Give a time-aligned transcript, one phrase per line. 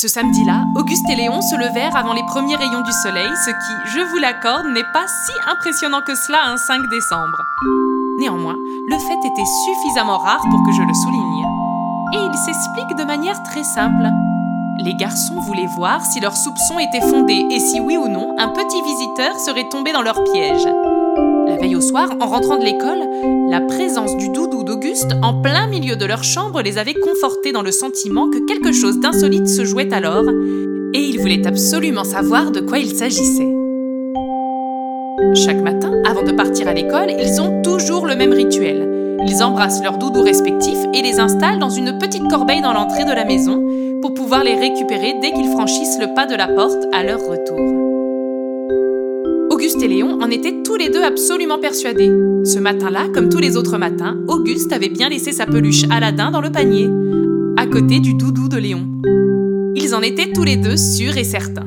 [0.00, 3.90] Ce samedi-là, Auguste et Léon se levèrent avant les premiers rayons du soleil, ce qui,
[3.92, 7.36] je vous l'accorde, n'est pas si impressionnant que cela un 5 décembre.
[8.18, 11.44] Néanmoins, le fait était suffisamment rare pour que je le souligne.
[12.14, 14.08] Et il s'explique de manière très simple.
[14.78, 18.48] Les garçons voulaient voir si leurs soupçons étaient fondés et si oui ou non un
[18.48, 20.66] petit visiteur serait tombé dans leur piège.
[21.46, 23.04] La veille au soir, en rentrant de l'école,
[23.50, 23.60] la
[25.22, 28.98] en plein milieu de leur chambre les avait confortés dans le sentiment que quelque chose
[28.98, 30.24] d'insolite se jouait alors,
[30.94, 33.48] et ils voulaient absolument savoir de quoi il s'agissait.
[35.34, 39.18] Chaque matin, avant de partir à l'école, ils ont toujours le même rituel.
[39.26, 43.12] Ils embrassent leurs doudous respectifs et les installent dans une petite corbeille dans l'entrée de
[43.12, 43.62] la maison
[44.00, 47.79] pour pouvoir les récupérer dès qu'ils franchissent le pas de la porte à leur retour.
[49.82, 52.12] Et Léon en étaient tous les deux absolument persuadés.
[52.44, 56.42] Ce matin-là, comme tous les autres matins, Auguste avait bien laissé sa peluche Aladdin dans
[56.42, 56.90] le panier,
[57.56, 58.86] à côté du doudou de Léon.
[59.74, 61.66] Ils en étaient tous les deux sûrs et certains.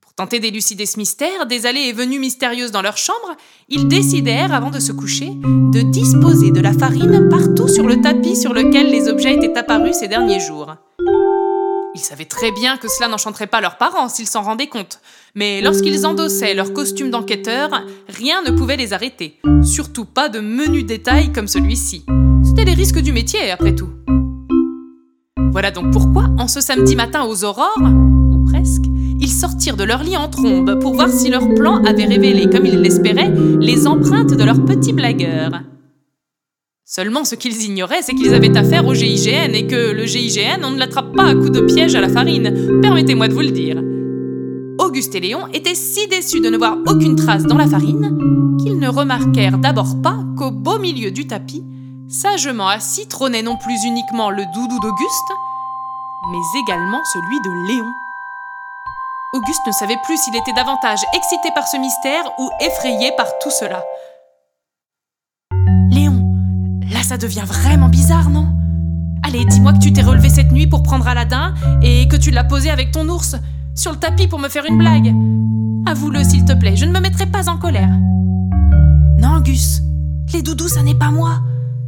[0.00, 3.36] Pour tenter d'élucider ce mystère, des allées et venues mystérieuses dans leur chambre,
[3.68, 5.30] ils décidèrent, avant de se coucher,
[5.72, 9.96] de disposer de la farine partout sur le tapis sur lequel les objets étaient apparus
[9.96, 10.76] ces derniers jours.
[11.94, 15.00] Ils savaient très bien que cela n'enchanterait pas leurs parents s'ils s'en rendaient compte,
[15.34, 17.70] mais lorsqu'ils endossaient leur costume d'enquêteur,
[18.08, 22.04] rien ne pouvait les arrêter, surtout pas de menus détails comme celui-ci.
[22.44, 23.88] C'était les risques du métier, après tout.
[25.50, 28.84] Voilà donc pourquoi, en ce samedi matin aux aurores, ou presque,
[29.20, 32.66] ils sortirent de leur lit en trombe pour voir si leur plan avait révélé, comme
[32.66, 35.62] ils l'espéraient, les empreintes de leurs petits blagueurs.
[36.90, 40.70] Seulement, ce qu'ils ignoraient, c'est qu'ils avaient affaire au GIGN et que le GIGN, on
[40.70, 42.80] ne l'attrape pas à coups de piège à la farine.
[42.80, 43.76] Permettez-moi de vous le dire.
[44.82, 48.78] Auguste et Léon étaient si déçus de ne voir aucune trace dans la farine qu'ils
[48.78, 51.62] ne remarquèrent d'abord pas qu'au beau milieu du tapis,
[52.08, 55.32] sagement assis, trônait non plus uniquement le doudou d'Auguste,
[56.32, 57.92] mais également celui de Léon.
[59.34, 63.50] Auguste ne savait plus s'il était davantage excité par ce mystère ou effrayé par tout
[63.50, 63.84] cela.
[67.08, 68.48] Ça devient vraiment bizarre, non?
[69.22, 72.44] Allez, dis-moi que tu t'es relevé cette nuit pour prendre Aladdin et que tu l'as
[72.44, 73.34] posé avec ton ours
[73.74, 75.14] sur le tapis pour me faire une blague.
[75.90, 77.88] Avoue-le, s'il te plaît, je ne me mettrai pas en colère.
[79.22, 79.80] Non, Gus,
[80.34, 81.40] les doudous, ça n'est pas moi.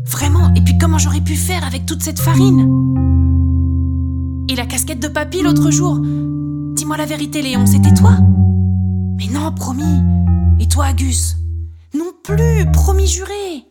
[0.07, 2.67] Vraiment, et puis comment j'aurais pu faire avec toute cette farine?
[4.49, 6.01] Et la casquette de papy l'autre jour?
[6.77, 8.13] Dis-moi la vérité, Léon, c'était toi?
[9.19, 10.01] Mais non, promis.
[10.61, 11.37] Et toi, Gus
[11.95, 13.70] Non plus, promis juré.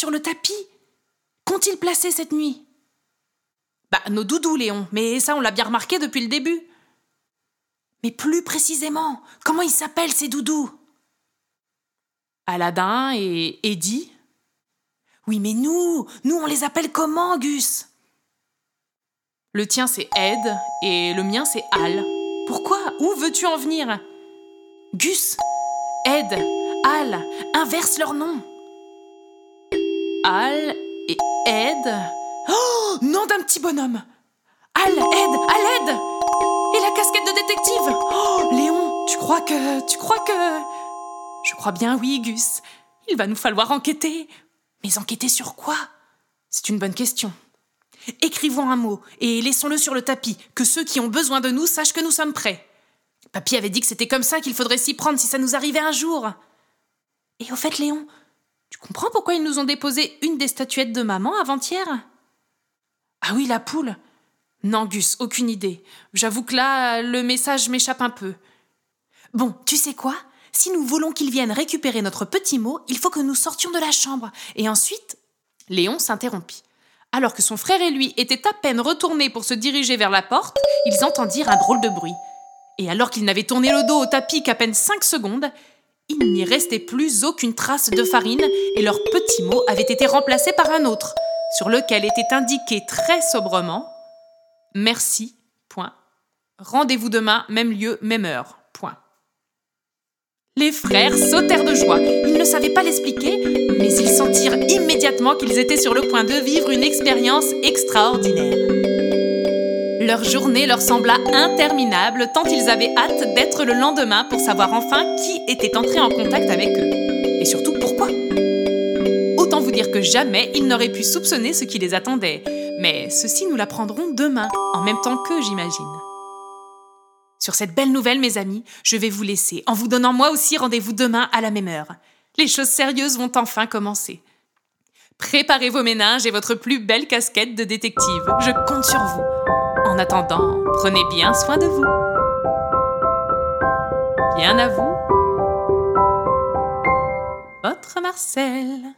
[0.00, 0.66] Sur le tapis.
[1.44, 2.64] Qu'ont-ils placé cette nuit?
[3.90, 6.66] Bah, nos doudous, Léon, mais ça, on l'a bien remarqué depuis le début.
[8.02, 10.70] Mais plus précisément, comment ils s'appellent ces doudous?
[12.46, 14.10] Aladdin et Eddie
[15.26, 17.88] Oui, mais nous, nous, on les appelle comment, Gus?
[19.52, 22.02] Le tien, c'est Ed, et le mien, c'est Al.
[22.46, 22.78] Pourquoi?
[23.00, 24.00] Où veux-tu en venir?
[24.94, 25.36] Gus,
[26.06, 26.32] Ed,
[26.84, 27.22] Al,
[27.54, 28.42] inverse leur nom.
[30.32, 30.76] Al
[31.08, 31.92] et Ed.
[32.48, 34.00] Oh, nom d'un petit bonhomme.
[34.76, 35.88] Al, Ed, Al, Ed.
[35.88, 37.96] Et la casquette de détective.
[38.12, 40.32] Oh, Léon, tu crois que, tu crois que.
[41.48, 42.62] Je crois bien, oui, Gus.
[43.08, 44.28] Il va nous falloir enquêter.
[44.84, 45.74] Mais enquêter sur quoi?
[46.48, 47.32] C'est une bonne question.
[48.22, 51.66] Écrivons un mot et laissons-le sur le tapis, que ceux qui ont besoin de nous
[51.66, 52.64] sachent que nous sommes prêts.
[53.32, 55.80] Papy avait dit que c'était comme ça qu'il faudrait s'y prendre si ça nous arrivait
[55.80, 56.30] un jour.
[57.40, 58.06] Et au fait, Léon,
[58.70, 61.86] tu comprends pourquoi ils nous ont déposé une des statuettes de maman avant-hier?
[63.20, 63.96] Ah oui, la poule.
[64.62, 65.82] Non, Gus, aucune idée.
[66.14, 68.34] J'avoue que là, le message m'échappe un peu.
[69.34, 70.14] Bon, tu sais quoi?
[70.52, 73.78] Si nous voulons qu'ils viennent récupérer notre petit mot, il faut que nous sortions de
[73.78, 74.30] la chambre.
[74.56, 75.16] Et ensuite.
[75.68, 76.62] Léon s'interrompit.
[77.12, 80.22] Alors que son frère et lui étaient à peine retournés pour se diriger vers la
[80.22, 82.14] porte, ils entendirent un drôle de bruit.
[82.78, 85.50] Et alors qu'ils n'avaient tourné le dos au tapis qu'à peine 5 secondes,
[86.20, 88.44] il n'y restait plus aucune trace de farine
[88.76, 91.14] et leur petit mot avait été remplacé par un autre,
[91.56, 93.86] sur lequel était indiqué très sobrement
[94.74, 95.34] Merci.
[96.58, 98.60] Rendez-vous demain, même lieu, même heure.
[100.56, 102.00] Les frères sautèrent de joie.
[102.00, 103.38] Ils ne savaient pas l'expliquer,
[103.78, 108.79] mais ils sentirent immédiatement qu'ils étaient sur le point de vivre une expérience extraordinaire.
[110.10, 115.14] Leur journée leur sembla interminable tant ils avaient hâte d'être le lendemain pour savoir enfin
[115.14, 116.90] qui était entré en contact avec eux.
[117.40, 118.08] Et surtout pourquoi?
[119.36, 122.42] Autant vous dire que jamais ils n'auraient pu soupçonner ce qui les attendait.
[122.80, 125.86] Mais ceci nous l'apprendrons demain, en même temps qu'eux, j'imagine.
[127.38, 130.56] Sur cette belle nouvelle, mes amis, je vais vous laisser, en vous donnant moi aussi
[130.56, 131.94] rendez-vous demain à la même heure.
[132.36, 134.20] Les choses sérieuses vont enfin commencer.
[135.18, 138.22] Préparez vos méninges et votre plus belle casquette de détective.
[138.40, 139.59] Je compte sur vous.
[140.00, 141.84] En attendant, prenez bien soin de vous.
[144.34, 144.96] Bien à vous.
[147.62, 148.94] Votre Marcel.